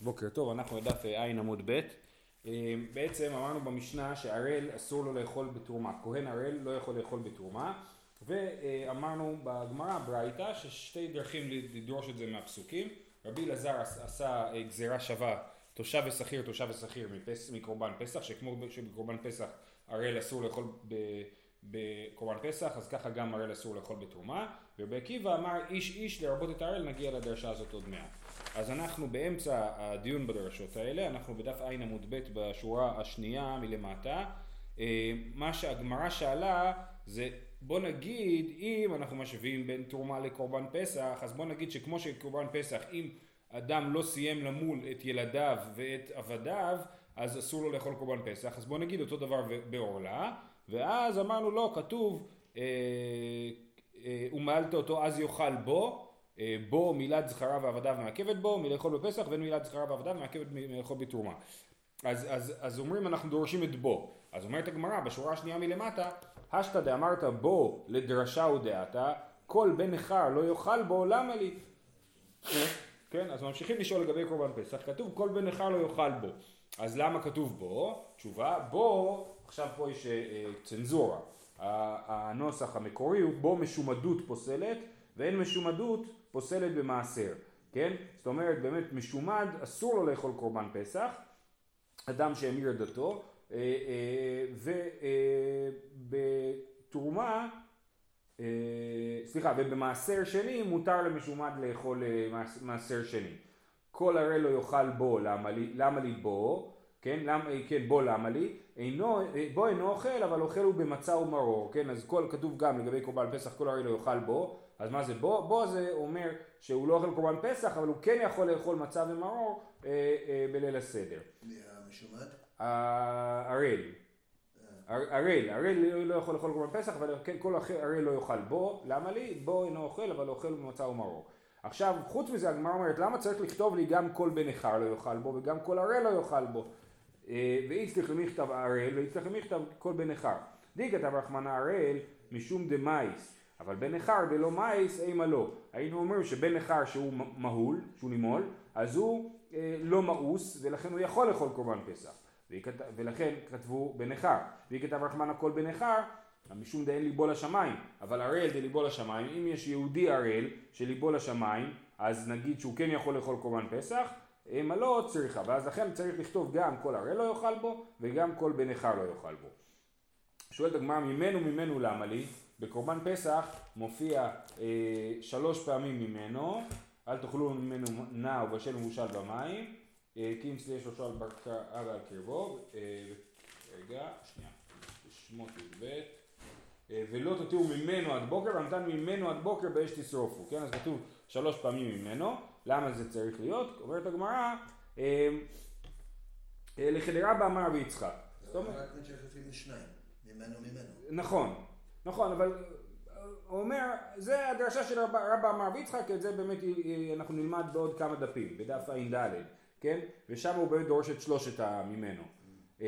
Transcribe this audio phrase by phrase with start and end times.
[0.00, 1.80] בוקר טוב, אנחנו בדף ע' עמוד ב'.
[2.46, 5.92] אה, בעצם אמרנו במשנה שערל אסור לו לאכול בתרומה.
[6.02, 7.82] כהן ערל לא יכול לאכול בתרומה.
[8.22, 12.88] ואמרנו בגמרא ברייתא ששתי דרכים לדרוש את זה מהפסוקים.
[13.24, 15.42] רבי אלעזר עשה אה, גזירה שווה
[15.74, 17.08] תושב ושכיר תושב ושכיר
[17.52, 19.46] מקורבן פסח שכמו שבקורבן פסח
[19.88, 20.64] ערל אסור לאכול
[21.62, 26.50] בקורבן פסח אז ככה גם ערל אסור לאכול בתרומה ורבי עקיבא אמר איש איש לרבות
[26.50, 28.27] את הערל נגיע לדרשה הזאת עוד מעט
[28.58, 34.24] אז אנחנו באמצע הדיון בדרשות האלה, אנחנו בדף ע' עמוד ב' בשורה השנייה מלמטה.
[34.78, 36.72] אה, מה שהגמרא שאלה
[37.06, 37.28] זה
[37.62, 42.82] בוא נגיד אם אנחנו משווים בין תרומה לקורבן פסח אז בוא נגיד שכמו שקורבן פסח
[42.92, 43.08] אם
[43.50, 46.78] אדם לא סיים למול את ילדיו ואת עבדיו
[47.16, 48.58] אז אסור לו לאכול קורבן פסח.
[48.58, 50.34] אז בוא נגיד אותו דבר בעורלה.
[50.68, 52.62] ואז אמרנו לא כתוב אה,
[54.04, 56.07] אה, ומעלת אותו אז יאכל בו
[56.68, 61.32] בו מילת זכרה ועבדיו מעכבת בו מלאכול בפסח ואין מילת זכרה ועבדיו מעכבת מלאכול בתרומה.
[62.04, 64.14] אז, אז, אז אומרים אנחנו דורשים את בו.
[64.32, 66.10] אז אומרת הגמרא בשורה השנייה מלמטה,
[66.52, 69.12] השתא דאמרת בו לדרשה ודעתה,
[69.46, 71.54] כל בן נכר לא יאכל בו למה לי?
[73.10, 76.28] כן, אז ממשיכים לשאול לגבי קורבן פסח, כתוב כל בן נכר לא יאכל בו.
[76.78, 78.04] אז למה כתוב בו?
[78.16, 81.18] תשובה, בו, עכשיו פה יש אה, צנזורה.
[81.58, 84.78] הנוסח המקורי הוא בו משומדות פוסלת
[85.16, 86.00] ואין משומדות
[86.32, 87.32] פוסלת במעשר,
[87.72, 87.96] כן?
[88.16, 91.10] זאת אומרת באמת משומד אסור לו לאכול קורבן פסח,
[92.06, 94.44] אדם שהמיר את דתו, אה, אה,
[96.88, 97.48] ובתרומה,
[98.40, 98.44] אה,
[99.24, 102.02] סליחה, ובמעשר שני מותר למשומד לאכול
[102.62, 103.32] מעשר שני.
[103.90, 105.18] כל הרי לא יאכל בו,
[105.74, 109.20] למה לי, בו, כן, למה, כן, בו למה לי, אינו,
[109.54, 113.26] בו אינו אוכל, אבל אוכל הוא במצה ומרור, כן, אז כל, כתוב גם לגבי קורבן
[113.32, 115.48] פסח, כל הרי לא יאכל בו, אז מה זה בו?
[115.48, 119.62] בו זה אומר שהוא לא אוכל קורבן פסח, אבל הוא כן יכול לאכול מצה ומרור
[119.84, 121.20] אה, אה, בליל הסדר.
[121.86, 122.26] המשומד?
[122.58, 123.80] הראל.
[124.88, 129.12] הראל, הראל לא יכול לאכול קורבן פסח, אבל כן, כל הראל לא יאכל בו, למה
[129.12, 129.34] לי?
[129.34, 131.26] בו אינו אוכל, אבל אוכל במצה ומרור.
[131.62, 135.16] עכשיו, חוץ מזה הגמרא אומרת, למה צריך לכתוב לי גם כל בן נכר לא יאכל
[135.16, 136.64] בו, וגם כל הראל לא יאכל בו?
[137.28, 140.08] אה, ואיצטריך למכתב הראל, ואיצטריך למכתב כל בן.
[140.76, 141.96] די כתב רחמנא הראל
[142.32, 143.38] משום דמייס.
[143.60, 145.50] אבל בן נכר דלא מאיס אימה לא.
[145.72, 148.42] היינו אומרים שבן נכר שהוא מהול, שהוא נימול,
[148.74, 152.10] אז הוא אה, לא מאוס ולכן הוא יכול לאכול קורבן פסח.
[152.50, 152.72] וכת...
[152.96, 154.36] ולכן כתבו בן נכר.
[154.82, 156.00] כתב רחמן הכל בן נכר,
[156.54, 157.76] משום דאין ליבו לשמיים.
[158.00, 163.14] אבל הראל דליבו לשמיים, אם יש יהודי הראל שליבו לשמיים, אז נגיד שהוא כן יכול
[163.14, 164.10] לאכול קורבן פסח,
[164.48, 165.42] אימה לא צריכה.
[165.46, 168.74] ואז לכן צריך לכתוב גם כל הראל לא יאכל בו וגם כל בן לא
[169.14, 169.48] יאכל בו.
[170.50, 172.26] שואלת הגמרא ממנו ממנו למה לי?
[172.60, 176.62] בקורבן פסח מופיע אה, שלוש פעמים ממנו,
[177.08, 179.74] אל תאכלו ממנו נע ובשל מבושל במים,
[180.16, 182.80] אה, כי אם שדה שלושה על בקר על קרבו, אה,
[183.76, 184.50] רגע, שנייה,
[185.10, 185.84] שמות י"ב,
[186.90, 191.00] אה, ולא תותירו ממנו עד בוקר, ונתן ממנו עד בוקר באש תשרופו, כן, אז כתוב
[191.28, 192.34] שלוש פעמים ממנו,
[192.66, 193.80] למה זה צריך להיות?
[193.80, 194.54] אומרת הגמרא,
[194.98, 195.28] אה,
[196.78, 198.14] אה, לחדרה באמר רבי יצחק.
[198.44, 198.88] זאת אומרת,
[200.26, 200.88] ממנו ממנו.
[201.10, 201.64] נכון,
[202.06, 206.58] נכון, אבל אה, הוא אומר, זה הדרשה של רבא רב אמר ויצחק, את זה באמת
[206.64, 209.32] אה, אה, אנחנו נלמד בעוד כמה דפים, בדף ע"ד,
[209.80, 209.98] כן?
[210.28, 212.22] ושם הוא באמת דורש את שלושת הממנו.
[212.80, 212.86] אמ,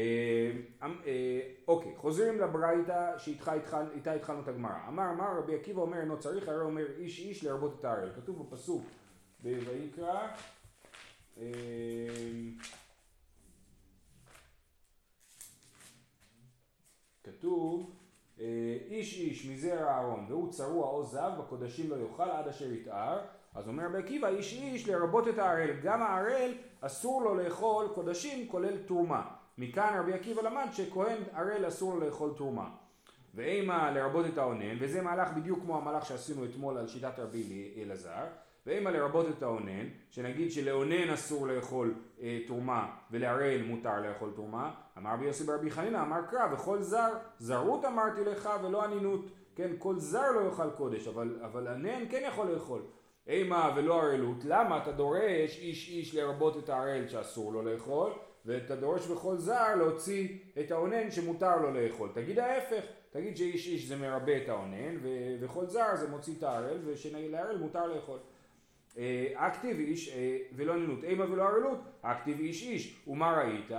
[1.68, 4.88] אוקיי, חוזרים לברייתא שאיתה התחלנו את הגמרא.
[4.88, 8.10] אמר אמר רבי עקיבא אומר אינו צריך, הרי אומר איש איש לרבות את הארל.
[8.16, 8.84] כתוב בפסוק
[9.42, 10.28] בויקרא
[17.22, 17.96] כתוב
[18.40, 18.44] אה,
[18.90, 23.20] איש איש מזרע אהרון והוא צרוע או זב בקודשים לא יאכל עד אשר יתאר.
[23.54, 25.70] אז אומר רבי עקיבא איש איש לרבות את הערל.
[25.82, 29.30] גם הערל אסור לו לאכול קודשים כולל תרומה.
[29.58, 32.70] מכאן רבי עקיבא למד שכהן ערל אסור לו לאכול תרומה.
[33.34, 38.26] ואימה לרבות את האונן וזה מהלך בדיוק כמו המהלך שעשינו אתמול על שיטת רבי אלעזר
[38.66, 45.14] ואימה לרבות את האונן, שנגיד שלאונן אסור לאכול אה, תרומה ולערל מותר לאכול תרומה, אמר
[45.14, 49.98] רבי יוסי ברבי חנינא אמר קרא וכל זר, זרות אמרתי לך ולא אנינות, כן, כל
[49.98, 52.82] זר לא יאכל קודש, אבל, אבל ענן כן יכול לאכול.
[53.26, 58.12] אימה ולא ערלות, למה אתה דורש איש איש לרבות את הערל שאסור לו לאכול,
[58.46, 60.28] ואתה דורש בכל זר להוציא
[60.60, 62.10] את האונן שמותר לו לאכול.
[62.14, 64.96] תגיד ההפך, תגיד שאיש איש זה מרבה את האונן,
[65.40, 68.18] וכל זר זה מוציא את הערל, ושלערל מותר לאכול.
[69.34, 73.70] אקטיב איש אה, ולא נינות אימה ולא ערלות, אקטיב איש איש, ומה ראית?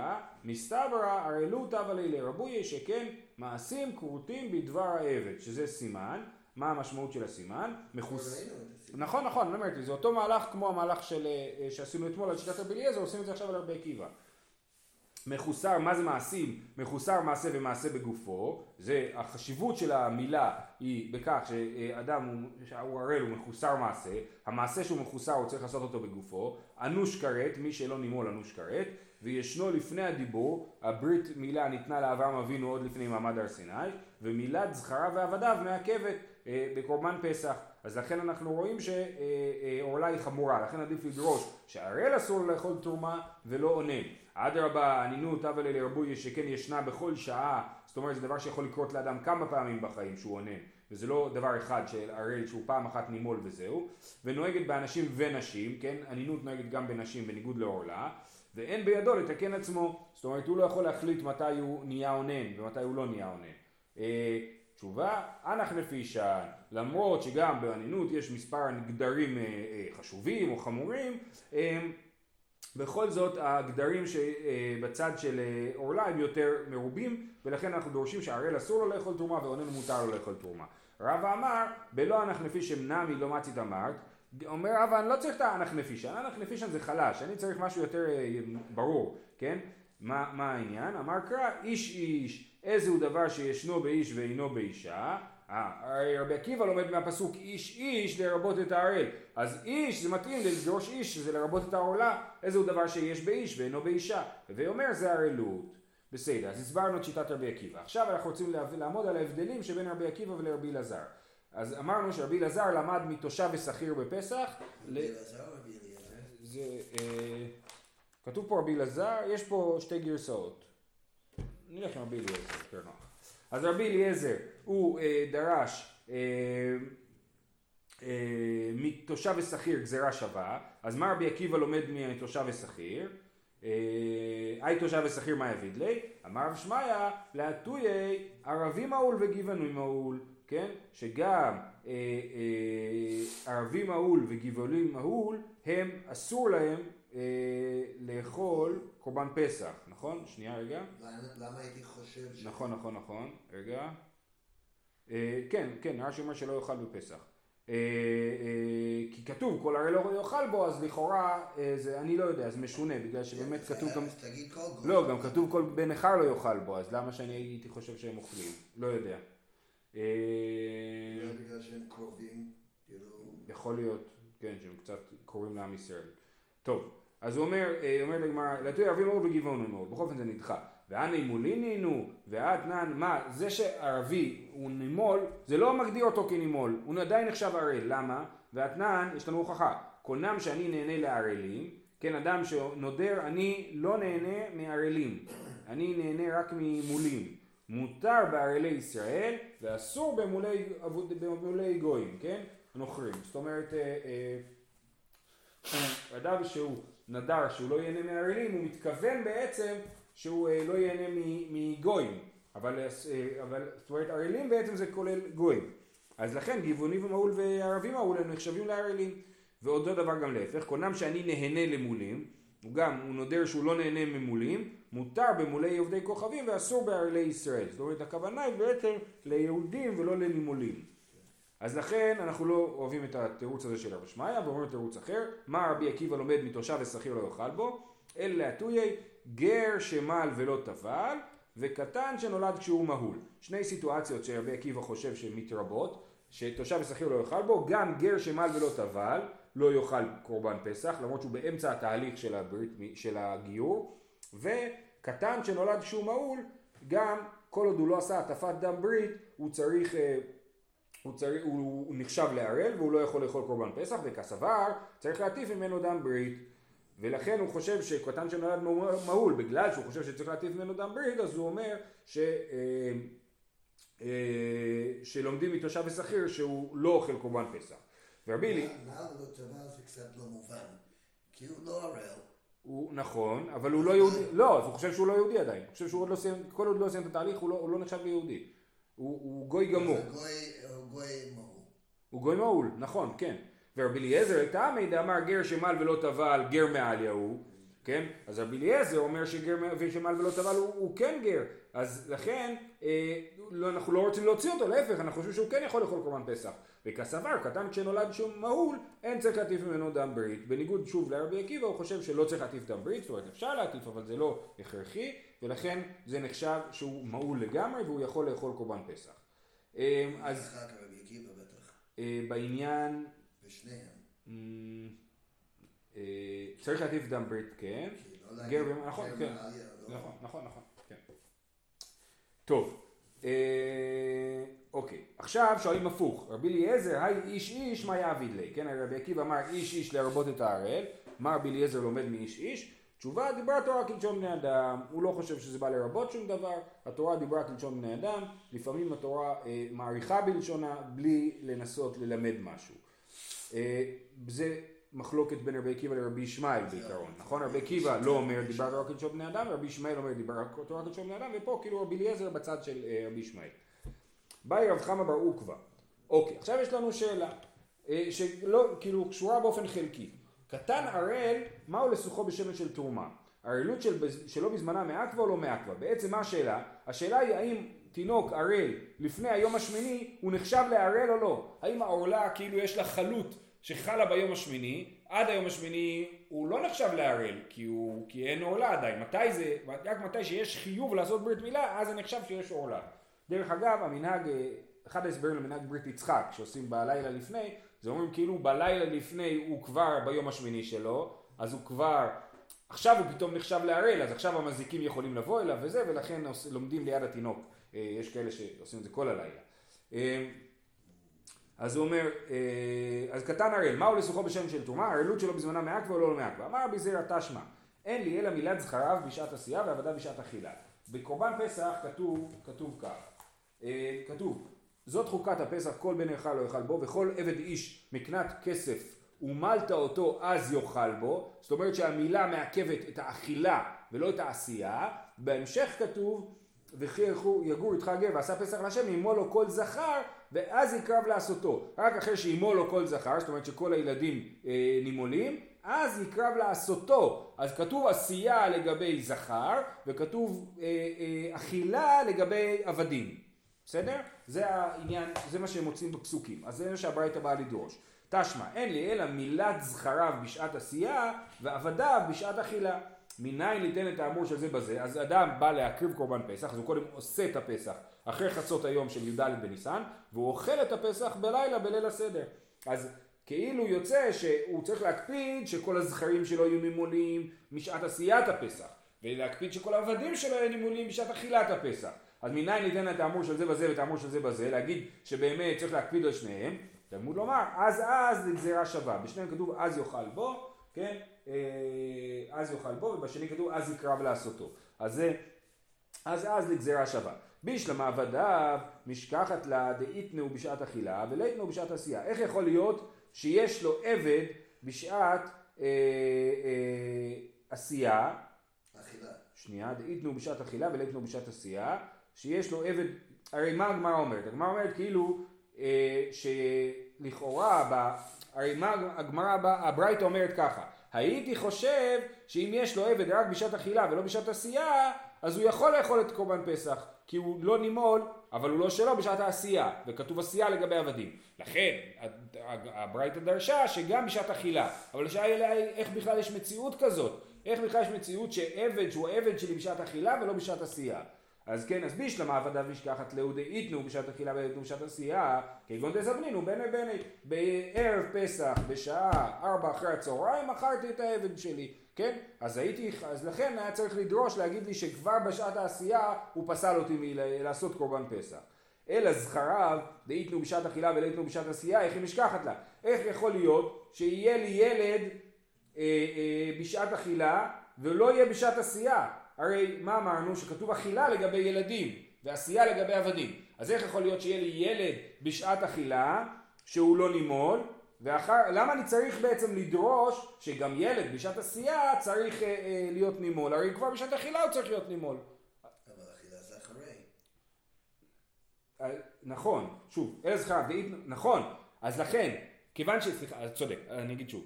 [0.44, 3.06] מסתברא ערלות אבל אלה רבויה שכן
[3.38, 6.22] מעשים כרותים בדבר העבד, שזה סימן,
[6.56, 7.74] מה המשמעות של הסימן?
[7.94, 8.50] מחוס...
[8.94, 12.60] נכון, נכון, אני אומרת, זה אותו מהלך כמו המהלך של, אה, שעשינו אתמול על שיטת
[12.60, 14.08] רבי אליעזר, עושים את זה עכשיו על רבי עקיבא.
[15.26, 16.60] מחוסר, מה זה מעשים?
[16.78, 22.44] מחוסר מעשה ומעשה בגופו, זה החשיבות של המילה היא בכך שאדם
[22.82, 24.10] הוא ערל הוא מחוסר מעשה,
[24.46, 28.86] המעשה שהוא מחוסר הוא צריך לעשות אותו בגופו, אנוש כרת, מי שלא נימול אנוש כרת,
[29.22, 33.88] וישנו לפני הדיבור, הברית מילה ניתנה לאברהם אבינו עוד לפני מעמד הר סיני,
[34.22, 36.16] ומילת זכרה ועבדיו מעכבת
[36.46, 37.56] אה, בקורבן פסח.
[37.84, 43.68] אז לכן אנחנו רואים שעורלה היא חמורה, לכן עדיף לדרוש שהערל אסור לאכול תרומה ולא
[43.68, 44.21] עונה.
[44.34, 48.92] אדרבה, אנינות אבל אלה רבוי שכן ישנה בכל שעה, זאת אומרת זה דבר שיכול לקרות
[48.92, 50.50] לאדם כמה פעמים בחיים שהוא עונה,
[50.90, 53.88] וזה לא דבר אחד של ערל שהוא פעם אחת נימול וזהו,
[54.24, 58.10] ונוהגת באנשים ונשים, כן, אנינות נוהגת גם בנשים בניגוד לעורלה,
[58.54, 62.80] ואין בידו לתקן עצמו, זאת אומרת הוא לא יכול להחליט מתי הוא נהיה עונן ומתי
[62.80, 63.52] הוא לא נהיה עונן.
[63.98, 64.40] אה,
[64.74, 66.40] תשובה, אנח נפישן,
[66.72, 71.18] למרות שגם באנינות יש מספר גדרים אה, אה, חשובים או חמורים,
[72.76, 75.40] בכל זאת הגדרים שבצד של
[75.74, 80.12] עורלה הם יותר מרובים ולכן אנחנו דורשים שהערל אסור לו לאכול תרומה ואוננו מותר לו
[80.12, 80.64] לאכול תרומה.
[81.00, 83.94] רבא אמר בלא אנח נפישם נמי לא מצית אמרת
[84.46, 87.82] אומר רבא אני לא צריך את האנח נפישן, האנח נפישן זה חלש, אני צריך משהו
[87.82, 88.06] יותר
[88.74, 89.58] ברור, כן?
[90.00, 90.96] מה, מה העניין?
[90.96, 95.18] אמר קרא איש איש איזהו דבר שישנו באיש ואינו באישה,
[95.52, 99.06] הרי רבי עקיבא לומד מהפסוק איש איש לרבות את הערל,
[99.36, 103.80] אז איש זה מתאים לדרוש איש שזה לרבות את העולה, איזהו דבר שיש באיש ואינו
[103.80, 105.74] באישה, ואומר זה ערלות.
[106.12, 107.80] בסדר, אז הסברנו את שיטת רבי עקיבא.
[107.80, 111.02] עכשיו אנחנו רוצים לעמוד על ההבדלים שבין רבי עקיבא ולרבי אלעזר.
[111.52, 114.50] אז אמרנו שרבי אלעזר למד מתושב ושכיר בפסח.
[114.88, 116.14] רבי אלעזר או רבי אליעזר?
[116.42, 116.60] זה,
[117.00, 117.46] אה,
[118.24, 120.64] כתוב פה רבי אלעזר, יש פה שתי גרסאות.
[121.68, 123.06] נלך עם רבי אליעזר, יותר נוח.
[123.50, 126.14] אז רבי אליעזר הוא אה, דרש אה,
[128.02, 133.10] אה, מתושב ושכיר גזירה שווה, אז מה רבי עקיבא לומד מתושב ושכיר?
[133.64, 133.68] אה,
[134.62, 136.00] היי תושב ושכיר מה יביד לי?
[136.26, 140.70] אמר רב שמעיה להטויי ערבי מעול וגבעוני מעול, כן?
[140.92, 141.92] שגם אה,
[142.34, 146.80] אה, ערבי מעול וגבעוני מעול הם אסור להם
[147.14, 147.20] אה,
[148.00, 150.22] לאכול קורבן פסח, נכון?
[150.26, 150.82] שנייה רגע.
[151.38, 152.46] למה הייתי חושב ש...
[152.46, 153.30] נכון, נכון, נכון.
[153.52, 153.90] רגע.
[155.10, 157.26] אה, כן, כן, רש"י אומר שלא יאכל בפסח.
[157.68, 161.46] אה, אה, כי כתוב כל הרי לא יאכל בו, אז לכאורה
[161.76, 164.04] זה, אני לא יודע, זה משונה, בגלל שבאמת כתוב גם...
[164.20, 167.68] תגיד כל לא, גם כתוב כל בן נכר לא יאכל בו, אז למה שאני הייתי
[167.68, 168.52] חושב שהם אוכלים?
[168.76, 169.18] לא יודע.
[171.44, 172.52] בגלל שהם קרובים,
[172.86, 173.06] כאילו...
[173.48, 174.08] יכול להיות,
[174.40, 176.06] כן, שהם קצת קרובים לעם ישראל.
[176.62, 176.90] טוב.
[177.20, 180.71] אז הוא אומר, אומר לגמרא, לתוי ערבים מאוד וגבעון מאוד, בכל אופן זה נדחה.
[180.92, 187.28] ואני מולינינו, ואתנן, מה, זה שערבי הוא נימול, זה לא מגדיר אותו כנימול, הוא עדיין
[187.28, 188.24] נחשב ערל, למה?
[188.52, 195.24] ואתנן, יש לנו הוכחה, קונם שאני נהנה לערלים, כן, אדם שנודר, אני לא נהנה מערלים,
[195.68, 197.36] אני נהנה רק ממולים.
[197.68, 200.64] מותר בערלי ישראל, ואסור במולי,
[201.20, 202.42] במולי גויים, כן?
[202.74, 203.14] נוכרים.
[203.24, 204.40] זאת אומרת, אה, אה,
[206.16, 206.76] אדם שהוא
[207.08, 209.74] נדר שהוא לא ייהנה מערלים, הוא מתכוון בעצם
[210.14, 211.20] שהוא אה, לא ייהנה
[211.50, 212.18] מגויים,
[212.54, 215.70] אבל, אה, אבל זאת אומרת ערלים בעצם זה כולל גויים,
[216.18, 219.22] אז לכן גבעוני ומהול וערבי מהול הם נחשבים לערלים,
[219.62, 222.26] ואותו דבר גם להפך, קונם שאני נהנה למולים,
[222.64, 227.66] הוא גם, הוא נודר שהוא לא נהנה ממולים, מותר במולי עובדי כוכבים ואסור בערלי ישראל,
[227.70, 228.92] זאת אומרת הכוונה היא בעצם
[229.24, 230.84] ליהודים ולא לנימולים.
[231.60, 235.70] אז לכן אנחנו לא אוהבים את התירוץ הזה של רבי שמעיה ואומרים תירוץ אחר, מה
[235.70, 237.86] רבי עקיבא לומד מתושב ושכיר לא יאכל בו,
[238.18, 238.96] אלא להטויי
[239.34, 241.16] גר שמל ולא טבל
[241.56, 243.18] וקטן שנולד כשהוא מהול.
[243.40, 248.50] שני סיטואציות שרבי עקיבא חושב שהן מתרבות, שתושב ושכיר לא יאכל בו, גם גר שמל
[248.54, 249.20] ולא טבל
[249.56, 253.98] לא יאכל קורבן פסח, למרות שהוא באמצע התהליך של, הברית, של הגיור,
[254.34, 256.38] וקטן שנולד כשהוא מהול,
[256.88, 257.18] גם
[257.50, 260.18] כל עוד הוא לא עשה הטפת דם ברית, הוא צריך אה,
[261.02, 264.66] הוא, צריך, הוא, הוא נחשב לערל והוא לא יכול לאכול קורבן פסח וכסבר
[264.98, 266.38] צריך להטיף ממנו דם ברית
[266.98, 268.62] ולכן הוא חושב שקטן שנולד
[269.06, 272.92] מהול בגלל שהוא חושב שצריך להטיף ממנו דם ברית אז הוא אומר ש, אה,
[274.02, 277.76] אה, שלומדים מתושב ושכיר שהוא לא אוכל קורבן פסח.
[278.28, 280.66] ורבי לי מעל לא טובה זה קצת לא מובן.
[281.32, 282.22] כי הוא לא ערל
[282.62, 285.72] הוא נכון, אבל הוא לא יהודי, לא, אז הוא חושב שהוא לא יהודי עדיין, הוא
[285.72, 287.78] חושב שהוא עוד לא סיים, כל עוד לא סיים את התהליך הוא לא, הוא לא
[287.78, 288.46] נחשב ליהודי,
[288.96, 289.98] הוא, הוא גוי גמור.
[292.10, 293.36] הוא גוי מעול, נכון, כן.
[293.76, 297.44] ורבי אליעזר תמי דאמר גר שמל ולא טבל גר מעל יהוא,
[297.84, 298.06] כן?
[298.26, 299.56] אז רבי אליעזר אומר שגר
[299.90, 304.50] שמל ולא טבל הוא, הוא כן גר, אז לכן אה, לא, אנחנו לא רוצים להוציא
[304.50, 306.50] אותו, להפך, אנחנו חושבים שהוא כן יכול לאכול קורבן פסח.
[306.86, 310.48] וכסבר קטן כשנולד שום מהול, אין צריך להטיף ממנו דם ברית.
[310.48, 313.86] בניגוד שוב לרבי עקיבא, הוא חושב שלא צריך להטיף דם ברית, זאת אומרת אפשר להטיף
[313.86, 315.12] אבל זה לא הכרחי,
[315.42, 319.12] ולכן זה נחשב שהוא מהול לגמרי והוא יכול לאכול קורבן פסח.
[319.78, 320.68] אה, אז.
[321.98, 323.06] אה, בעניין,
[323.52, 323.86] ושניהם.
[325.96, 326.02] אה,
[326.60, 327.88] צריך להטיף דם ברית, כן.
[328.30, 329.34] לא גר במ- נכון, כן.
[329.88, 330.94] לא- נכון, נכון, נכון, כן.
[332.44, 332.80] טוב,
[333.24, 334.44] אה,
[334.74, 338.50] אוקיי, עכשיו שואלים הפוך, רבי אליעזר, היי איש איש, מה יעביד לי?
[338.54, 340.84] כן, רבי עקיבא אמר איש איש לרבות את הערל,
[341.18, 342.74] מה רבי אליעזר לומד מאיש איש?
[342.98, 346.54] תשובה, דיברה התורה כלשון בני אדם, הוא לא חושב שזה בא לרבות שום דבר,
[346.86, 352.74] התורה דיברה כלשון בני אדם, לפעמים התורה אה, מעריכה בלשונה בלי לנסות ללמד משהו.
[353.54, 353.84] אה,
[354.28, 354.60] זה
[354.92, 357.42] מחלוקת בין רבי עקיבא לרבי ישמעאל בעיקרון, נכון?
[357.42, 360.34] רבי עקיבא לא אומר דיבר תורה כלשון בני אדם, רבי ישמעאל אומר דיבר
[360.68, 363.48] תורה כלשון בני אדם, ופה כאילו רבי אליעזר בצד של אה, רבי ישמעאל.
[364.44, 365.54] באי רב חמא בר עוקבא.
[366.10, 367.32] אוקיי, עכשיו יש לנו שאלה,
[367.88, 370.10] אה, שלא, כאילו קשורה באופן חלקי.
[370.50, 371.36] קטן ערל,
[371.68, 373.08] מהו לסוחו בשמן של תרומה?
[373.44, 375.74] ערלות של, שלא בזמנה מעכבה או לא מעכבה?
[375.74, 376.62] בעצם מה השאלה?
[376.86, 378.70] השאלה היא האם תינוק ערל
[379.00, 381.56] לפני היום השמיני הוא נחשב לערל או לא?
[381.62, 386.88] האם העורלה כאילו יש לה חלות שחלה ביום השמיני, עד היום השמיני הוא לא נחשב
[386.96, 389.00] לערל, כי, הוא, כי אין עורלה עדיין.
[389.00, 392.80] מתי זה, רק מתי שיש חיוב לעשות ברית מילה, אז זה נחשב שיש עורלה.
[393.30, 394.30] דרך אגב, המנהג,
[394.86, 399.98] אחד ההסברים למנהג ברית יצחק, שעושים בלילה לפני, זה אומרים כאילו בלילה לפני הוא כבר
[400.04, 402.08] ביום השמיני שלו, אז הוא כבר,
[402.68, 406.20] עכשיו הוא פתאום נחשב לערל, אז עכשיו המזיקים יכולים לבוא אליו וזה, ולכן
[406.50, 407.38] לומדים ליד התינוק.
[407.74, 409.40] אה, יש כאלה שעושים את זה כל הלילה.
[409.92, 410.30] אה,
[411.58, 414.86] אז הוא אומר, אה, אז קטן הראל, מהו לסוחו בשם של תרומה?
[414.86, 416.46] הערלות שלו בזמנה מעכבה או לא מעכבה?
[416.46, 417.40] אמר רבי זרע תשמע,
[417.84, 420.52] אין לי אלא מילת זכריו בשעת עשייה ועבדה בשעת אכילה.
[420.88, 423.64] בקורבן פסח כתוב, כתוב כך,
[424.08, 424.48] כתוב,
[424.86, 429.70] זאת חוקת הפסח, כל בן יאכל לא יאכל בו, וכל עבד איש מקנת כסף ומלת
[429.70, 434.88] אותו אז יאכל בו, זאת אומרת שהמילה מעכבת את האכילה ולא את העשייה,
[435.18, 436.41] בהמשך כתוב
[436.74, 437.02] וכי
[437.44, 440.00] יגור איתך גר ועשה פסח להשם ימו לו כל זכר
[440.32, 441.68] ואז יקרב לעשותו.
[441.78, 447.32] רק אחרי שימו לו כל זכר זאת אומרת שכל הילדים אה, נימולים אז יקרב לעשותו.
[447.38, 453.14] אז כתוב עשייה לגבי זכר וכתוב אה, אה, אכילה לגבי עבדים.
[453.66, 454.00] בסדר?
[454.26, 456.44] זה העניין, זה מה שהם מוצאים בפסוקים.
[456.46, 457.78] אז זה מה שהברייתא באה לדרוש.
[458.08, 462.80] תשמע אין לי אלא מילת זכריו בשעת עשייה ועבדיו בשעת אכילה
[463.18, 466.66] מניין ניתן את האמור של זה בזה, אז אדם בא להקריב קורבן פסח, אז הוא
[466.66, 471.58] קודם עושה את הפסח אחרי חצות היום של י"ד בניסן, והוא אוכל את הפסח בלילה
[471.58, 472.24] בליל הסדר.
[472.66, 472.88] אז
[473.26, 478.68] כאילו יוצא שהוא צריך להקפיד שכל הזכרים שלו יהיו נימולים משעת עשיית הפסח,
[479.02, 481.90] ולהקפיד שכל העבדים שלו יהיו נימולים בשעת אכילת הפסח.
[482.22, 485.58] אז מניין ניתן את האמור של זה בזה ואת האמור של זה בזה, להגיד שבאמת
[485.58, 486.56] צריך להקפיד על שניהם,
[486.88, 490.96] תלמוד לומר, אז אז לגזירה שווה, בשניהם כתוב אז יאכל בו, כן,
[492.32, 494.50] אז יאכל בו, ובשני כתוב אז יקרב לעשותו.
[494.78, 495.12] אז זה,
[496.04, 497.12] אז אז לגזירה שווה.
[497.42, 502.04] בישלמה עבדיו משכחת לה דאיתנו בשעת אכילה ולאיתנו בשעת עשייה.
[502.04, 504.24] איך יכול להיות שיש לו עבד
[504.64, 505.20] בשעת
[505.60, 505.66] אה,
[506.44, 507.14] אה,
[507.50, 508.14] עשייה,
[508.80, 509.12] אכילה.
[509.34, 511.78] שנייה, דאיתנו בשעת אכילה ולאיתנו בשעת עשייה,
[512.14, 512.86] שיש לו עבד,
[513.32, 514.26] הרי מה הגמרא אומרת?
[514.26, 515.24] הגמרא אומרת כאילו
[515.58, 517.96] אה, שלכאורה, ב,
[518.38, 523.86] הרי מה הגמרא, הברייתא אומרת ככה, הייתי חושב שאם יש לו עבד רק בשעת אכילה
[523.90, 528.50] ולא בשעת עשייה, אז הוא יכול לאכול את קורבן פסח, כי הוא לא נימול, אבל
[528.50, 531.16] הוא לא שלו בשעת העשייה, וכתוב עשייה לגבי עבדים.
[531.38, 531.76] לכן,
[532.74, 537.82] הברייתא דרשה שגם בשעת אכילה, אבל השאלה היא איך בכלל יש מציאות כזאת, איך בכלל
[537.82, 541.00] יש מציאות שעבד שהוא עבד שלי בשעת אכילה ולא בשעת עשייה.
[541.46, 546.42] אז כן, אז בישלמה עבדיו ישכחת לאודי איתנו בשעת אכילה ואיתנו בשעת עשייה, כגון דזבנינו
[546.42, 552.18] בני בני, בערב פסח בשעה ארבע אחרי הצהריים מכרתי את העבד שלי, כן?
[552.40, 556.96] אז הייתי, אז לכן היה צריך לדרוש להגיד לי שכבר בשעת העשייה הוא פסל אותי
[556.98, 558.38] מלעשות קורבן פסח.
[558.90, 562.54] אלא זכריו, דאיתנו בשעת אכילה ולאיתנו בשעת עשייה, איך היא משכחת לה?
[562.84, 565.08] איך יכול להיות שיהיה לי ילד
[565.78, 565.82] אה,
[566.16, 569.21] אה, בשעת אכילה ולא יהיה בשעת עשייה?
[569.36, 570.36] הרי מה אמרנו?
[570.36, 573.40] שכתוב אכילה לגבי ילדים ועשייה לגבי עבדים.
[573.58, 576.24] אז איך יכול להיות שיהיה לי ילד בשעת אכילה
[576.64, 577.60] שהוא לא נימול
[578.02, 583.54] ואחר, למה אני צריך בעצם לדרוש שגם ילד בשעת עשייה צריך אה, אה, להיות נימול?
[583.54, 585.16] הרי כבר בשעת אכילה הוא צריך להיות נימול.
[585.86, 586.94] אבל אכילה זה אחרי.
[588.80, 588.90] אה,
[589.22, 591.42] נכון, שוב, אלה דאית, נכון,
[591.82, 593.08] אז לכן, כיוון ש...
[593.08, 594.44] סליחה, צודק, אני אגיד שוב.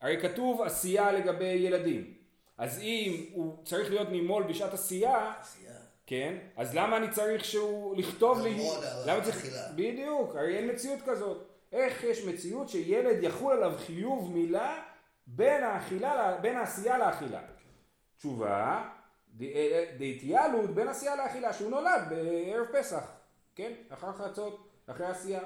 [0.00, 2.17] הרי כתוב עשייה לגבי ילדים.
[2.58, 5.32] אז אם הוא צריך להיות נימול בשעת עשייה.
[6.06, 8.68] כן, אז למה אני צריך שהוא לכתוב לי...
[9.06, 9.46] למה צריך...
[9.74, 11.48] בדיוק, הרי אין מציאות כזאת.
[11.72, 14.82] איך יש מציאות שילד יחול עליו חיוב מילה
[15.26, 17.40] בין האכילה, בין העשייה לאכילה?
[18.18, 18.88] תשובה,
[19.98, 23.10] דהתייעלות בין עשייה לאכילה, שהוא נולד בערב פסח,
[23.54, 23.72] כן?
[23.88, 25.40] אחר חצות, אחרי עשייה.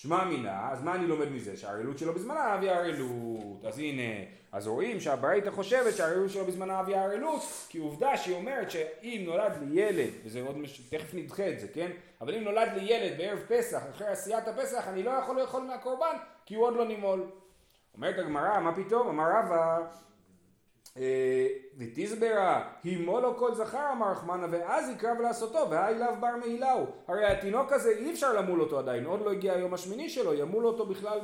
[0.00, 1.56] שמע מינה, אז מה אני לומד מזה?
[1.56, 3.64] שהערלות שלו בזמנה אבי ערלות.
[3.64, 8.70] אז הנה, אז רואים שהברייתא חושבת שהערלות שלו בזמנה אבי ערלות, כי עובדה שהיא אומרת
[8.70, 10.80] שאם נולד לי ילד, וזה עוד מש...
[10.80, 11.90] תכף נדחה את זה, כן?
[12.20, 16.16] אבל אם נולד לי ילד בערב פסח, אחרי עשיית הפסח, אני לא יכול לאכול מהקורבן,
[16.46, 17.30] כי הוא עוד לא נימול.
[17.94, 19.08] אומרת הגמרא, מה פתאום?
[19.08, 19.78] אמר רבא,
[21.78, 27.26] ותסברה, הימו לו כל זכר אמר רחמנה ואז יקרב לעשותו והי לאו בר מעילהו הרי
[27.26, 30.86] התינוק הזה אי אפשר למול אותו עדיין עוד לא הגיע היום השמיני שלו ימול אותו
[30.86, 31.18] בכלל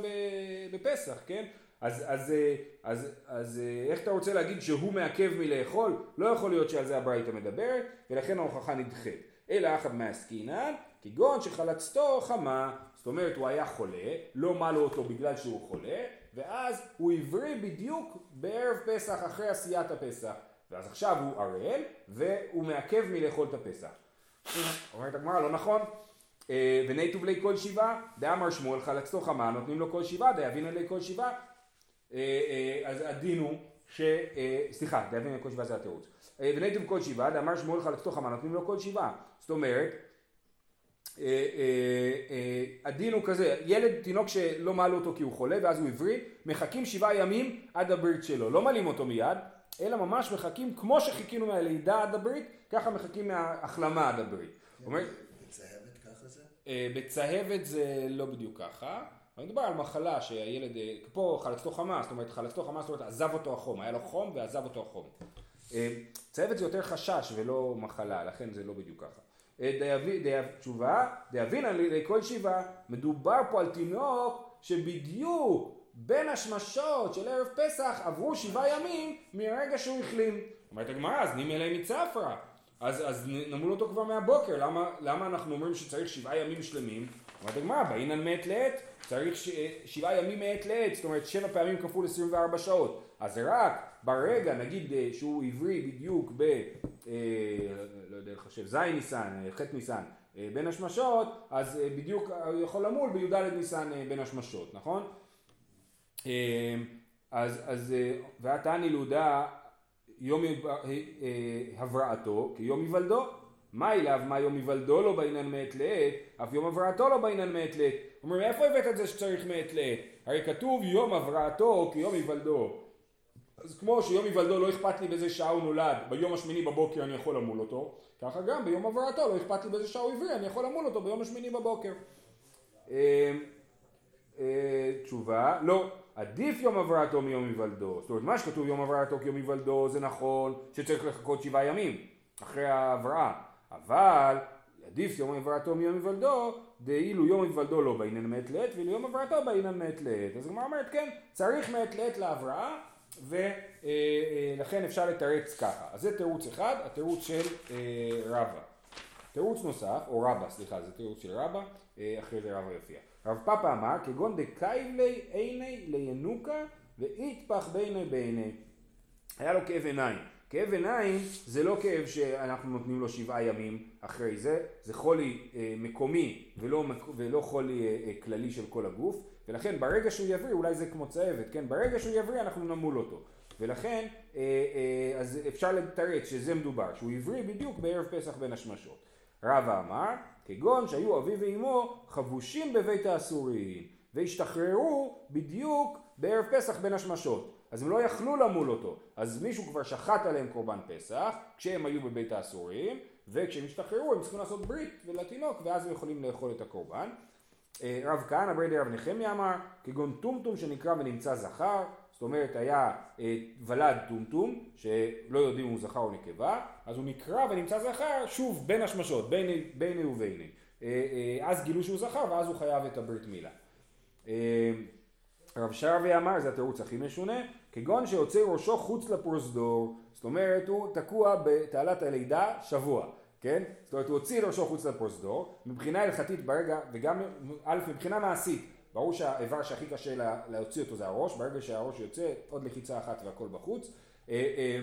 [0.72, 1.44] בפסח כן?
[1.80, 2.34] אז, אז,
[2.82, 5.96] אז, אז, אז איך אתה רוצה להגיד שהוא מעכב מלאכול?
[6.18, 9.34] לא יכול להיות שעל זה הברייתא מדברת ולכן ההוכחה נדחית.
[9.50, 15.36] אלא אחת מעסקינן כגון שחלצתו חמה זאת אומרת הוא היה חולה לא מלו אותו בגלל
[15.36, 20.34] שהוא חולה ואז הוא עברי בדיוק בערב פסח אחרי עשיית הפסח.
[20.70, 23.90] ואז עכשיו הוא ערל והוא מעכב מלאכול את הפסח.
[24.94, 25.80] אומרת הגמרא לא נכון.
[26.50, 30.88] אה, וניטוב לי כל שבעה, דאמר שמואל חלצתו חמה, נותנים לו כל שבעה, דאבינו לי
[30.88, 31.32] כל שבעה.
[32.14, 33.54] אה, אה, אז הדין הוא
[33.88, 34.00] ש...
[34.72, 36.06] סליחה, דאבינו לי כל שבעה זה התירוץ.
[36.38, 39.12] וניטוב כל שבעה, דאמר שמואל חלצתו חמה, נותנים לו כל שבעה.
[39.40, 39.90] זאת אומרת,
[42.84, 46.86] הדין הוא כזה, ילד, תינוק שלא מעלו אותו כי הוא חולה ואז הוא הבריא, מחכים
[46.86, 49.38] שבעה ימים עד הברית שלו, לא מעלים אותו מיד,
[49.80, 54.50] אלא ממש מחכים כמו שחיכינו מהלידה עד הברית, ככה מחכים מההחלמה עד הברית.
[55.46, 56.42] בצהבת ככה זה?
[56.94, 59.04] בצהבת זה לא בדיוק ככה.
[59.38, 60.70] אני מדבר על מחלה שהילד,
[61.12, 64.30] פה חלצתו חמה, זאת אומרת חלצתו חמה, זאת אומרת עזב אותו החום, היה לו חום
[64.34, 65.08] ועזב אותו החום.
[66.30, 69.20] צהבת זה יותר חשש ולא מחלה, לכן זה לא בדיוק ככה.
[70.60, 78.00] תשובה, דאבינן לידי כל שבעה, מדובר פה על תינוק שבדיוק בין השמשות של ערב פסח
[78.04, 80.40] עברו שבעה ימים מרגע שהוא החלים.
[80.70, 82.36] אומרת הגמרא, אז נימי אליי מצפרא.
[82.80, 87.06] אז, אז נמול אותו כבר מהבוקר, למה, למה אנחנו אומרים שצריך שבעה ימים שלמים?
[87.42, 89.48] אומרת הגמרא, באינן מעת לעת, צריך ש,
[89.84, 93.02] שבעה ימים מעת לעת, זאת אומרת שבע פעמים כפול 24 שעות.
[93.20, 96.42] אז זה רק ברגע, נגיד אה, שהוא עברי בדיוק ב...
[97.06, 97.12] אה,
[98.10, 100.02] לא יודע לחשב, ז' ניסן, אה, ח' ניסן,
[100.52, 105.02] בין השמשות, אז בדיוק הוא יכול למול בי"ד ניסן בין השמשות, נכון?
[107.30, 107.94] אז, אז
[108.40, 109.46] ועתני לודה
[110.20, 110.42] יום
[111.78, 113.26] הבראתו כיום היוולדו,
[113.72, 117.76] מה אליו מה יום היוולדו לא בעניין מעת לעת, אף יום הבראתו לא בעניין מעת
[117.76, 117.94] לעת.
[118.22, 119.98] אומרים מאיפה הבאת את זה שצריך מעת לעת?
[120.26, 122.83] הרי כתוב יום הבראתו כיום היוולדו.
[123.64, 127.14] אז כמו שיום היוולדו לא אכפת לי באיזה שעה הוא נולד, ביום השמיני בבוקר אני
[127.14, 130.46] יכול למול אותו, ככה גם ביום הבראתו לא אכפת לי באיזה שעה הוא עברי, אני
[130.46, 131.92] יכול למול אותו ביום השמיני בבוקר.
[132.90, 133.32] אה,
[134.38, 137.98] אה, תשובה, לא, עדיף יום הבראתו מיום היוולדו.
[138.00, 141.96] זאת אומרת, מה שכתוב יום הבראתו כיום היוולדו זה נכון שצריך לחכות שבעה ימים
[142.42, 143.32] אחרי ההבראה,
[143.72, 144.36] אבל
[144.86, 149.36] עדיף יום הבראתו מיום היוולדו, דאילו יום היוולדו לא בעניין מעת לעת, ואילו יום הבראתו
[149.46, 150.36] בעניין מעת לעת.
[150.38, 152.78] אז הגמרא אומרת, כן, צריך מעת לעת להבראה,
[153.22, 155.86] ולכן אפשר לתרץ ככה.
[155.92, 157.76] אז זה תירוץ אחד, התירוץ של אה,
[158.26, 158.60] רבא.
[159.32, 161.62] תירוץ נוסף, או רבא, סליחה, זה תירוץ של רבא,
[161.98, 162.98] אה, אחרי זה רבא יופיע.
[163.26, 166.64] רב פאפא אמר, כגון דקייבלי עיני לינוקה
[166.98, 168.52] ואיתפח ביני ביני.
[169.38, 170.18] היה לו כאב עיניים.
[170.50, 175.74] כאב עיניים זה לא כאב שאנחנו נותנים לו שבעה ימים אחרי זה, זה חולי אה,
[175.78, 176.84] מקומי ולא,
[177.16, 179.16] ולא חולי אה, אה, כללי של כל הגוף,
[179.48, 181.68] ולכן ברגע שהוא יבריא, אולי זה כמו צהבת, כן?
[181.68, 183.20] ברגע שהוא יבריא אנחנו נמול אותו.
[183.60, 188.98] ולכן אה, אה, אז אפשר לתרץ שזה מדובר, שהוא הבריא בדיוק בערב פסח בין השמשות.
[189.42, 197.54] רבא אמר, כגון שהיו אבי ואמו חבושים בבית האסורים והשתחררו בדיוק בערב פסח בין השמשות.
[197.70, 198.98] אז הם לא יכלו למול אותו.
[199.16, 204.38] אז מישהו כבר שחט עליהם קורבן פסח, כשהם היו בבית האסורים, וכשהם השתחררו הם צריכים
[204.38, 207.10] לעשות ברית ולתינוק, ואז הם יכולים לאכול את הקורבן.
[207.82, 212.92] אה, רב כהנא ברדי רב נחמיה אמר, כגון טומטום שנקרא ונמצא זכר, זאת אומרת היה
[213.20, 218.26] אה, ולד טומטום, שלא יודעים אם הוא זכר או נקבה, אז הוא נקרא ונמצא זכר,
[218.26, 219.30] שוב בין השמשות,
[219.78, 220.50] ביני וביני.
[220.82, 223.50] אה, אז גילו שהוא זכר ואז הוא חייב את הברית מילה.
[225.56, 227.40] רב שרבי אמר, זה התירוץ הכי משונה,
[227.72, 233.06] כגון שיוצא ראשו חוץ לפרוזדור, זאת אומרת הוא תקוע בתעלת הלידה שבוע.
[233.44, 233.62] כן?
[233.84, 237.22] זאת אומרת הוא הוציא את ראשו חוץ לפרוזדור, מבחינה הלכתית ברגע, וגם
[237.64, 242.32] א' מבחינה מעשית, ברור שהאיבר שהכי קשה לה, להוציא אותו זה הראש, ברגע שהראש יוצא
[242.50, 243.90] עוד לחיצה אחת והכל בחוץ,
[244.28, 244.80] אה, אה,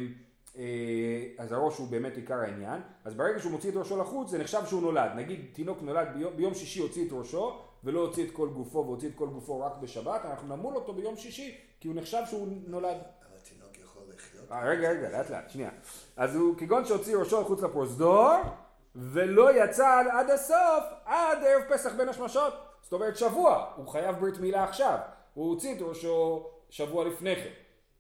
[0.58, 4.38] אה, אז הראש הוא באמת עיקר העניין, אז ברגע שהוא מוציא את ראשו לחוץ זה
[4.38, 8.32] נחשב שהוא נולד, נגיד תינוק נולד ביום, ביום שישי הוציא את ראשו, ולא הוציא את
[8.32, 11.96] כל גופו והוציא את כל גופו רק בשבת, אנחנו נמול אותו ביום שישי, כי הוא
[11.96, 12.98] נחשב שהוא נולד.
[13.28, 14.41] אבל התינוק יכול לחיות.
[14.41, 15.70] אה, רגע, רגע, לאט לאט, שנייה.
[16.18, 18.32] אז הוא כגון שהוציא ראשו מחוץ לפרוזדור,
[18.96, 22.54] ולא יצא עד הסוף, עד ערב פסח בין השמשות.
[22.82, 24.98] זאת אומרת שבוע, הוא חייב ברית מילה עכשיו.
[25.34, 27.50] הוא הוציא את ראשו שבוע לפני כן.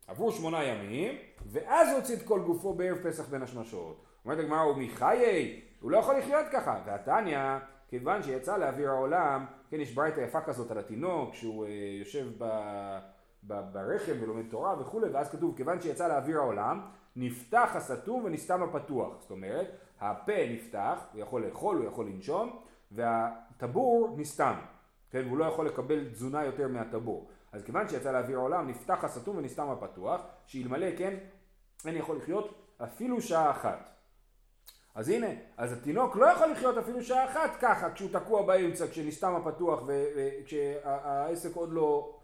[0.07, 4.05] עברו שמונה ימים, ואז הוא הוציא את כל גופו בערב פסח בין השמשות.
[4.25, 6.79] אומרת הגמרא, הוא מחיי, הוא לא יכול לחיות ככה.
[6.85, 7.39] והתניא,
[7.87, 12.45] כיוון שיצא לאוויר העולם, כן, יש ברייתא יפה כזאת על התינוק, שהוא אה, יושב ב,
[13.43, 16.81] ברחם ולומד תורה וכולי, ואז כתוב, כיוון שיצא לאוויר העולם,
[17.15, 19.13] נפתח הסתום ונסתם הפתוח.
[19.21, 19.67] זאת אומרת,
[20.01, 22.59] הפה נפתח, הוא יכול לאכול, הוא יכול לנשום,
[22.91, 24.53] והטבור נסתם.
[25.11, 27.29] כן, והוא לא יכול לקבל תזונה יותר מהטבור.
[27.51, 31.17] אז כיוון שיצא לאוויר העולם, נפתח הסתום ונסתם הפתוח, שאלמלא כן,
[31.85, 33.89] אין יכול לחיות אפילו שעה אחת.
[34.95, 35.27] אז הנה,
[35.57, 41.55] אז התינוק לא יכול לחיות אפילו שעה אחת ככה, כשהוא תקוע באמצע, כשנסתם הפתוח וכשהעסק
[41.55, 42.17] עוד לא,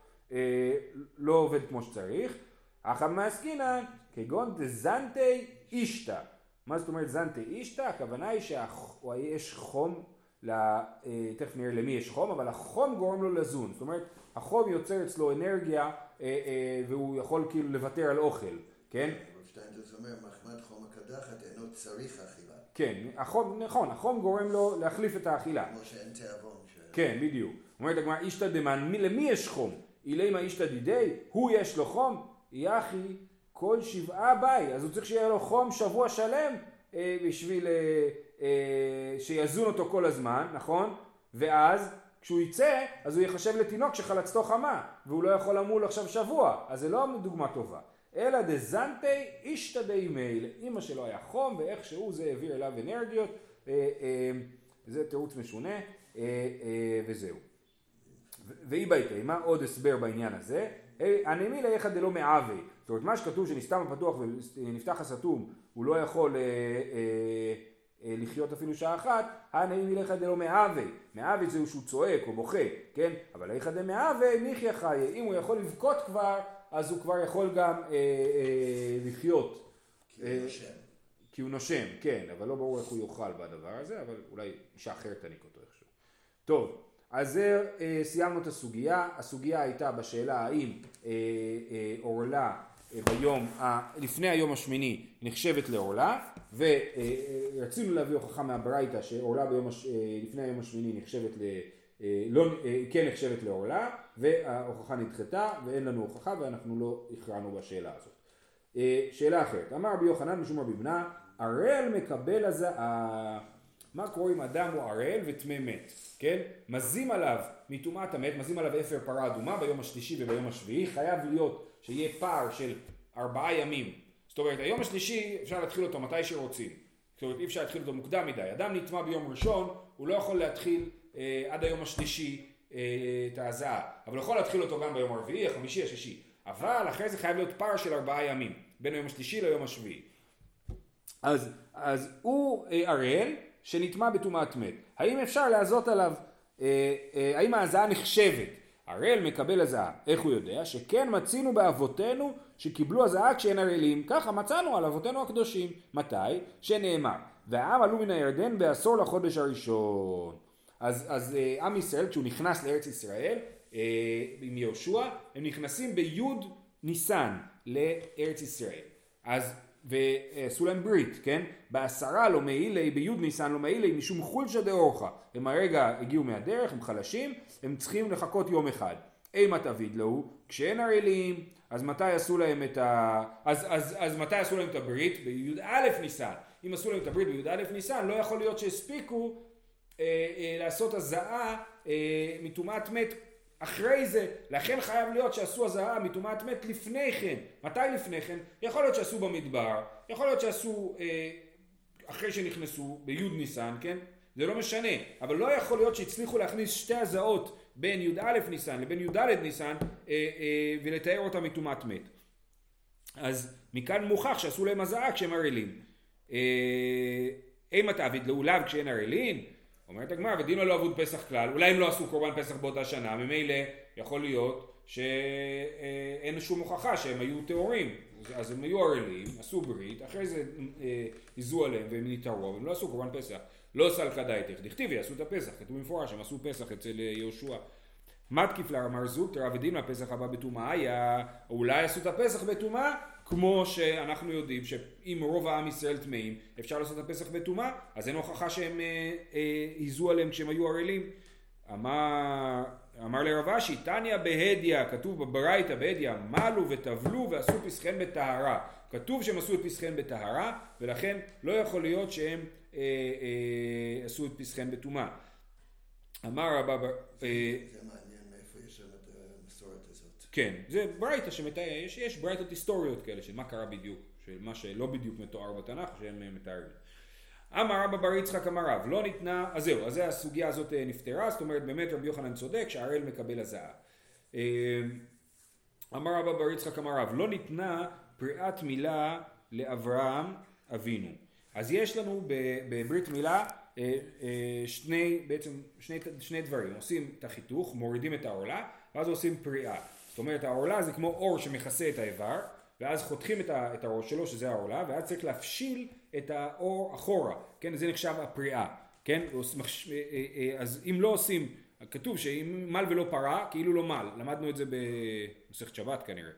[1.17, 2.37] לא עובד כמו שצריך.
[2.83, 6.21] אך המעסקינן, כגון דזנטי אישתא.
[6.67, 7.81] מה זאת אומרת זנטי אישתא?
[7.81, 10.03] הכוונה היא שיש חום,
[10.43, 13.73] לה, אה, תכף נראה למי יש חום, אבל החום גורם לו לזון.
[13.73, 14.03] זאת אומרת,
[14.35, 18.45] החום יוצר אצלו אנרגיה אה, אה, והוא יכול כאילו לוותר על אוכל,
[18.89, 19.09] כן?
[22.73, 25.65] כן, החום, נכון, החום גורם לו להחליף את האכילה.
[25.69, 26.57] כמו שאין תיאבון.
[26.93, 27.55] כן, בדיוק.
[27.79, 29.81] אומרת הגמרא, אישתא דמן, מי- למי יש חום?
[30.07, 32.27] אילמה אישתא דידי, הוא יש לו חום?
[32.51, 33.17] יחי
[33.53, 36.55] כל שבעה ביי, אז הוא צריך שיהיה לו חום שבוע שלם
[36.93, 38.09] אה, בשביל אה,
[38.41, 40.95] אה, שיזון אותו כל הזמן, נכון?
[41.33, 41.89] ואז
[42.21, 46.79] כשהוא יצא, אז הוא ייחשב לתינוק שחלצתו חמה, והוא לא יכול למול עכשיו שבוע, אז
[46.79, 47.79] זה לא דוגמה טובה.
[48.15, 53.29] אלא דזנטי אישתא די מייל, אימא שלו היה חום ואיכשהו זה העביר אליו אנרגיות,
[53.67, 54.31] אה, אה,
[54.87, 55.81] זה תירוץ משונה אה,
[56.17, 57.46] אה, וזהו.
[58.69, 60.67] ואי ביתימה, עוד הסבר בעניין הזה,
[61.01, 64.17] אה, הנמי ליחד דלא מעווי, זאת אומרת מה שכתוב שנסתם הפתוח
[64.57, 67.55] ונפתח הסתום, הוא לא יכול אה, אה,
[68.03, 72.63] אה, לחיות אפילו שעה אחת, הנמי ליחד דלא מעווי, מעווי זה שהוא צועק או בוכה,
[72.93, 73.13] כן?
[73.35, 76.39] אבל ליחד דמעווי מיחיה חיה, אם הוא יכול לבכות כבר,
[76.71, 79.73] אז הוא כבר יכול גם אה, אה, לחיות.
[80.09, 80.73] כי הוא אה, נושם.
[81.31, 84.91] כי הוא נושם, כן, אבל לא ברור איך הוא יאכל בדבר הזה, אבל אולי אישה
[84.91, 85.85] אחרת תניק אותו איכשהו.
[86.45, 89.07] טוב, אז אה, סיימנו את הסוגיה.
[89.17, 90.71] הסוגיה הייתה בשאלה האם
[91.05, 91.11] אה,
[91.71, 92.55] אה, עורלה
[92.95, 93.47] אה, ביום,
[93.97, 96.19] לפני היום השמיני נחשבת לעורלה,
[96.57, 99.71] ורצינו להביא הוכחה מהברייתא שעורלה ביום, אה,
[100.23, 101.41] לפני היום השמיני נחשבת ל...
[102.01, 107.91] אה, לא, אה, כן נחשבת לעורלה, וההוכחה נדחתה, ואין לנו הוכחה ואנחנו לא הכרענו בשאלה
[107.95, 108.13] הזאת.
[108.77, 113.39] אה, שאלה אחרת, אמר רבי יוחנן משום רבי בנה, ערל מקבל הזעה.
[113.97, 116.41] מה קורה אם אדם הוא ערל וטמא מת, כן?
[116.69, 121.79] מזים עליו מטומאת המת, מזים עליו אפר פרה אדומה ביום השלישי וביום השביעי, חייב להיות
[121.81, 122.73] שיהיה פער של
[123.17, 123.93] ארבעה ימים.
[124.27, 126.69] זאת אומרת, היום השלישי אפשר להתחיל אותו מתי שרוצים.
[127.13, 128.51] זאת אומרת, אי אפשר להתחיל אותו מוקדם מדי.
[128.51, 132.79] אדם נטמע ביום ראשון, הוא לא יכול להתחיל אה, עד היום השלישי אה,
[133.33, 136.23] את ההזעה, אבל הוא יכול להתחיל אותו גם ביום הרביעי, החמישי, השישי.
[136.45, 140.01] אבל אחרי זה חייב להיות פער של ארבעה ימים, בין היום השלישי ליום השביעי.
[141.21, 144.73] אז, אז הוא אה, ערל שנטמע בטומאת מת.
[144.97, 146.13] האם אפשר לעזות עליו,
[146.61, 148.47] אה, אה, האם ההזעה נחשבת?
[148.87, 149.91] ערל מקבל הזעה.
[150.07, 150.65] איך הוא יודע?
[150.65, 154.03] שכן מצינו באבותינו שקיבלו הזעה כשהם ערלים.
[154.07, 155.69] ככה מצאנו על אבותינו הקדושים.
[155.93, 156.15] מתי?
[156.61, 157.15] שנאמר.
[157.47, 160.35] והעם עלו מן הירדן בעשור לחודש הראשון.
[160.79, 163.37] אז, אז אה, עם ישראל כשהוא נכנס לארץ ישראל
[163.73, 163.79] אה,
[164.41, 166.21] עם יהושע, הם נכנסים בי'
[166.83, 168.83] ניסן לארץ ישראל.
[169.23, 169.53] אז
[169.87, 171.41] ועשו להם ברית, כן?
[171.71, 175.07] בעשרה לא מעילי, בי' ניסן לא מעילי, משום חולשא דאורחא.
[175.35, 178.95] הם הרגע הגיעו מהדרך, הם חלשים, הם צריכים לחכות יום אחד.
[179.33, 183.23] אימת אביד להו, כשאין ערלים, אז מתי עשו להם את ה...
[183.45, 185.25] אז, אז, אז מתי עשו להם את הברית?
[185.25, 186.33] בי"א ניסן.
[186.65, 189.41] אם עשו להם את הברית בי"א ניסן, לא יכול להיות שהספיקו
[189.99, 190.05] אה,
[190.37, 193.13] אה, לעשות הזעה אה, מטומאת מת
[193.59, 197.35] אחרי זה, לכן חייב להיות שעשו הזעה מטומאת מת לפני כן.
[197.63, 198.37] מתי לפני כן?
[198.61, 201.31] יכול להיות שעשו במדבר, יכול להיות שעשו אה,
[202.05, 203.97] אחרי שנכנסו, בי' ניסן, כן?
[204.35, 204.87] זה לא משנה,
[205.21, 209.75] אבל לא יכול להיות שהצליחו להכניס שתי הזעות בין י"א ניסן לבין י"ד ניסן
[210.09, 212.09] אה, אה, ולתאר אותם מטומאת מת.
[213.15, 215.81] אז מכאן מוכח שעשו להם הזעה כשהם ערלים.
[216.31, 217.29] אה,
[217.71, 219.45] אימה תעביד לעולב כשאין ערלין?
[219.89, 223.15] אומרת הגמרא, ודינו לא אבוד פסח כלל, אולי הם לא עשו קורבן פסח באותה שנה,
[223.15, 223.53] ממילא
[223.97, 227.95] יכול להיות שאין שום הוכחה שהם היו טהורים,
[228.35, 230.43] אז הם היו ערלים, עשו ברית, אחרי זה
[231.37, 233.37] היזו עליהם והם נתערו, הם לא עשו קורבן פסח,
[233.75, 237.57] לא סלקא דייתך, דכתיבי עשו את הפסח, כתוב במפורש, הם עשו פסח אצל יהושע.
[238.31, 242.95] מתקיף לה אמר זוג, תרא ודין לפסח הבא בטומאה היה, אולי עשו את הפסח בטומאה,
[243.29, 248.15] כמו שאנחנו יודעים שאם רוב העם ישראל טמאים, אפשר לעשות את הפסח בטומאה, אז אין
[248.15, 248.79] הוכחה שהם
[249.77, 251.09] היזו עליהם כשהם היו ערלים.
[251.73, 252.63] אמר,
[253.03, 258.67] אמר לרב אשי, תניא בהדיא, כתוב בברייתא בהדיא, מלו וטבלו ועשו פסחיהם בטהרה.
[258.89, 262.39] כתוב שהם עשו את פסחיהם בטהרה, ולכן לא יכול להיות שהם
[262.73, 265.07] אה, אה, עשו את פסחיהם בטומאה.
[266.25, 266.73] אמר רבא...
[266.73, 269.09] אה, זה מעניין מאיפה יש שם את
[269.43, 270.26] המסורת הזאת.
[270.37, 274.55] כן, זה ברייתא שמתאר, יש, יש ברייתות היסטוריות כאלה של מה קרה בדיוק, של מה
[274.55, 276.67] שלא בדיוק מתואר בתנ"ך, שהם מתארים.
[277.53, 281.29] אמר רבא בר יצחק אמר רב, לא ניתנה, אז זהו, אז הסוגיה הזאת אה, נפתרה,
[281.29, 283.69] זאת אומרת באמת רבי יוחנן צודק שהראל מקבל הזעה.
[284.35, 284.81] אה,
[285.95, 289.21] אמר רבא בר יצחק אמר רב, לא ניתנה פריאת מילה
[289.51, 290.25] לאברהם
[290.75, 291.11] אבינו.
[291.53, 292.27] אז יש לנו
[292.69, 293.45] בברית מילה
[293.77, 299.96] אה, שני, בעצם שני, שני דברים, עושים את החיתוך, מורידים את העורלה, ואז עושים פריאה.
[300.17, 302.39] זאת אומרת העורלה זה כמו אור שמכסה את האיבר,
[302.81, 307.75] ואז חותכים את, את הראש שלו שזה העורלה, ואז צריך להפשיל את האור אחורה, כן,
[307.75, 308.65] זה נחשב הפריאה,
[309.05, 309.39] כן, אה,
[309.91, 311.47] אה, אה, אז אם לא עושים,
[311.91, 316.31] כתוב שאם מל ולא פרה, כאילו לא מל, למדנו את זה במסכת שבת כנראה,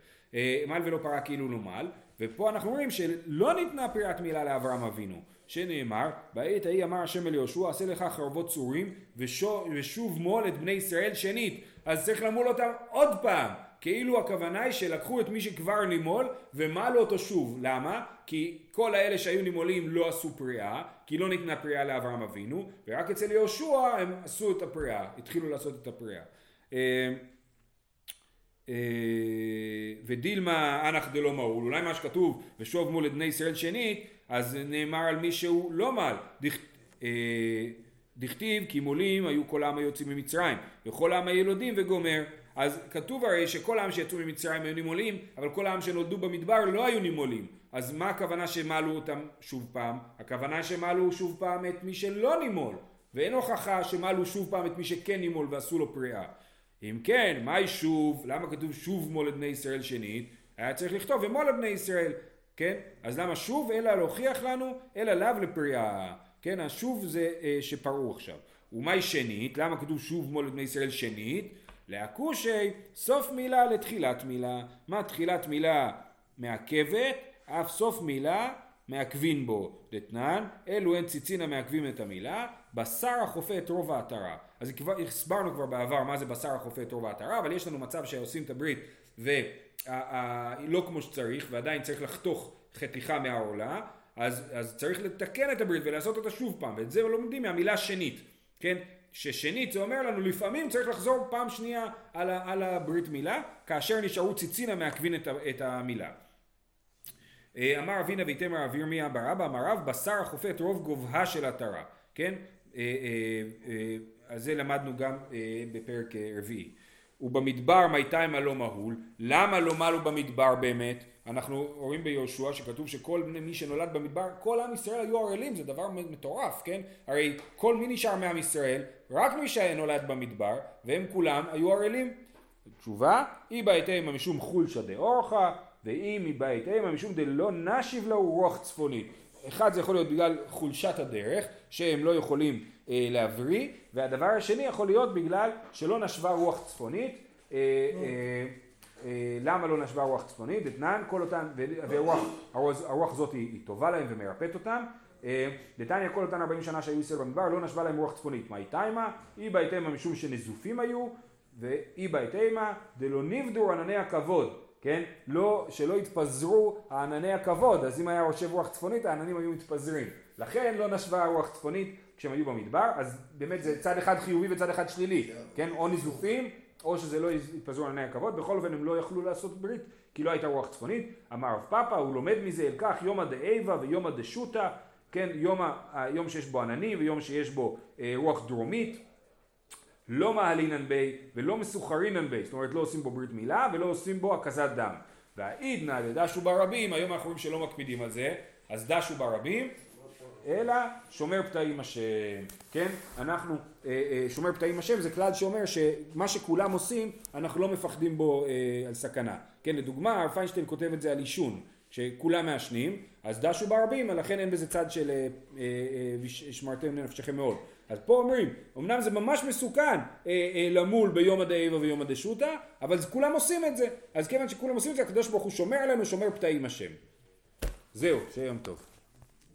[0.68, 1.88] מל ולא פרה כאילו לא מל,
[2.20, 7.34] ופה אנחנו רואים שלא ניתנה פריאת מילה לאברהם אבינו, שנאמר, בעת ההיא אמר השם אל
[7.34, 12.72] יהושע, עשה לך חרבות צורים ושוב מול את בני ישראל שנית, אז צריך למול אותם
[12.90, 17.58] עוד פעם, כאילו הכוונה היא שלקחו את מי שכבר נימול ומלו אותו שוב.
[17.62, 18.06] למה?
[18.26, 23.10] כי כל האלה שהיו נימולים לא עשו פריאה, כי לא ניתנה פריאה לאברהם אבינו, ורק
[23.10, 26.24] אצל יהושע הם עשו את הפריאה, התחילו לעשות את הפריאה.
[26.74, 27.14] אה,
[28.70, 28.76] אה,
[30.06, 34.98] ודילמה אנח דלא מהול, אולי מה שכתוב ושוב מול את בני ישראל שנית, אז נאמר
[34.98, 36.16] על מי שהוא לא מל.
[37.04, 37.68] אה,
[38.18, 42.24] דכתיב כי מולים היו כל העם היוצאים ממצרים, וכל העם הילודים וגומר.
[42.60, 46.86] אז כתוב הרי שכל העם שיצאו ממצרים היו נימולים, אבל כל העם שנולדו במדבר לא
[46.86, 47.48] היו נימולים.
[47.72, 49.98] אז מה הכוונה שמלו אותם שוב פעם?
[50.20, 52.76] הכוונה שמלו שוב פעם את מי שלא נימול,
[53.14, 56.24] ואין הוכחה שמלו שוב פעם את מי שכן נימול ועשו לו פריאה.
[56.84, 58.24] אם כן, מהי שוב?
[58.26, 60.30] למה כתוב שוב מול בני ישראל שנית?
[60.58, 62.12] היה צריך לכתוב ומול בני ישראל,
[62.58, 62.76] כן?
[63.04, 63.72] אז למה שוב?
[63.72, 66.14] אלא להוכיח לנו, אלא לאו לפריאה.
[66.42, 68.36] כן, השוב זה אה, שפרעו עכשיו.
[68.74, 69.58] ומהי שנית?
[69.58, 71.54] למה כתוב שוב מול בני ישראל שנית?
[71.90, 74.62] להכושי סוף מילה לתחילת מילה.
[74.88, 75.92] מה תחילת מילה
[76.38, 78.54] מעכבת, אף סוף מילה
[78.88, 79.80] מעכבין בו.
[79.92, 84.38] דתנן, אלו הן ציצין המעכבים את המילה, בשר החופה את רוב העטרה.
[84.60, 87.80] אז כבר, הסברנו כבר בעבר מה זה בשר החופה את רוב העטרה, אבל יש לנו
[87.80, 88.80] מצב שעושים את הברית
[89.18, 93.82] ולא כמו שצריך, ועדיין צריך לחתוך חתיכה מהעולה,
[94.16, 98.22] אז, אז צריך לתקן את הברית ולעשות אותה שוב פעם, ואת זה לומדים מהמילה שנית,
[98.60, 98.78] כן?
[99.12, 104.36] ששנית זה אומר לנו לפעמים צריך לחזור פעם שנייה על, על הברית מילה כאשר נשארו
[104.36, 106.12] ציצין המעכבין את, את המילה.
[107.58, 111.46] אה, אמר אבינה ויתמר אביר מיה ברבא אמר רב בשר החופה את רוב גובהה של
[111.46, 111.84] עטרה
[112.16, 112.34] כן?
[112.76, 112.82] אה,
[113.68, 115.18] אה, אז זה למדנו גם
[115.72, 116.72] בפרק רביעי.
[117.22, 118.98] ובמדבר מייתיימה לא מהול.
[119.20, 121.04] למה לא מלו במדבר באמת?
[121.28, 125.90] אנחנו רואים ביהושע שכתוב שכל מי שנולד במדבר, כל עם ישראל היו ערלים, זה דבר
[125.90, 126.82] מטורף, כן?
[127.08, 132.14] הרי כל מי נשאר מעם ישראל, רק מי שנולד במדבר, והם כולם היו ערלים.
[132.78, 135.52] תשובה, אי בעת אימה משום חולשא דאורחא,
[135.86, 139.12] ואם היא בעת אימה משום דלא נשיב לו רוח צפונית.
[139.48, 144.88] אחד זה יכול להיות בגלל חולשת הדרך, שהם לא יכולים אה, להבריא, והדבר השני יכול
[144.88, 147.18] להיות בגלל שלא נשבה רוח צפונית.
[147.52, 148.48] אה, אה,
[149.06, 150.64] אה, למה לא נשבה רוח צפונית?
[150.66, 152.20] דתנן כל אותן, והרוח
[152.54, 154.84] הרוח הזאת היא, היא טובה להם ומרפאת אותם.
[155.24, 158.50] אה, דתניא כל אותן 40 שנה שהיו ישראל במדבר לא נשבה להם רוח צפונית.
[158.50, 159.12] מה איתיימה?
[159.38, 161.08] אי בהתאמה משום שנזופים היו,
[161.60, 164.60] ואי בהתאמה דלא נבדו ענני הכבוד.
[164.82, 165.04] כן?
[165.28, 170.08] לא, שלא יתפזרו הענני הכבוד, אז אם היה יושב רוח צפונית העננים היו מתפזרים.
[170.38, 174.70] לכן לא נשבה רוח צפונית כשהם היו במדבר, אז באמת זה צד אחד חיובי וצד
[174.70, 175.70] אחד שלילי, כן?
[175.78, 176.50] או נזופים
[176.84, 179.82] או שזה לא יתפזרו ענני הכבוד, בכל אופן הם לא יכלו לעשות ברית
[180.14, 181.10] כי לא הייתה רוח צפונית.
[181.34, 184.70] אמר רב פאפא, הוא לומד מזה אל כך יומא דאיבה ויומא דשותא,
[185.12, 185.60] כן, יום,
[186.14, 189.06] יום שיש בו עננים ויום שיש בו אה, רוח דרומית.
[190.10, 194.20] לא מעלינן בי ולא מסוחרינן בי, זאת אומרת לא עושים בו ברית מילה ולא עושים
[194.20, 194.96] בו הקזת דם.
[195.38, 198.36] והעידנא דדשו ברבים, היום אנחנו רואים שלא מקפידים על זה,
[198.70, 199.68] אז דשו ברבים.
[200.48, 200.74] אלא
[201.10, 202.02] שומר פתאים השם,
[202.72, 202.88] כן?
[203.18, 208.18] אנחנו, אה, אה, שומר פתאים השם זה כלל שאומר שמה שכולם עושים אנחנו לא מפחדים
[208.18, 209.76] בו אה, על סכנה, כן?
[209.76, 214.68] לדוגמה פיינשטיין כותב את זה על עישון, שכולם מעשנים, אז דשו ברבים, לכן אין בזה
[214.68, 215.64] צד של אה, אה,
[216.24, 217.58] אה, שמרתם לנפשכם מאוד.
[217.90, 223.32] אז פה אומרים, אמנם זה ממש מסוכן אה, למול ביום הדאיבה ויום הדשותא, אבל כולם
[223.32, 223.88] עושים את זה.
[224.14, 226.92] אז כיוון שכולם עושים את זה, הקדוש ברוך הוא שומר עלינו, שומר פתאים השם.
[227.94, 228.89] זהו, שיהיה יום טוב.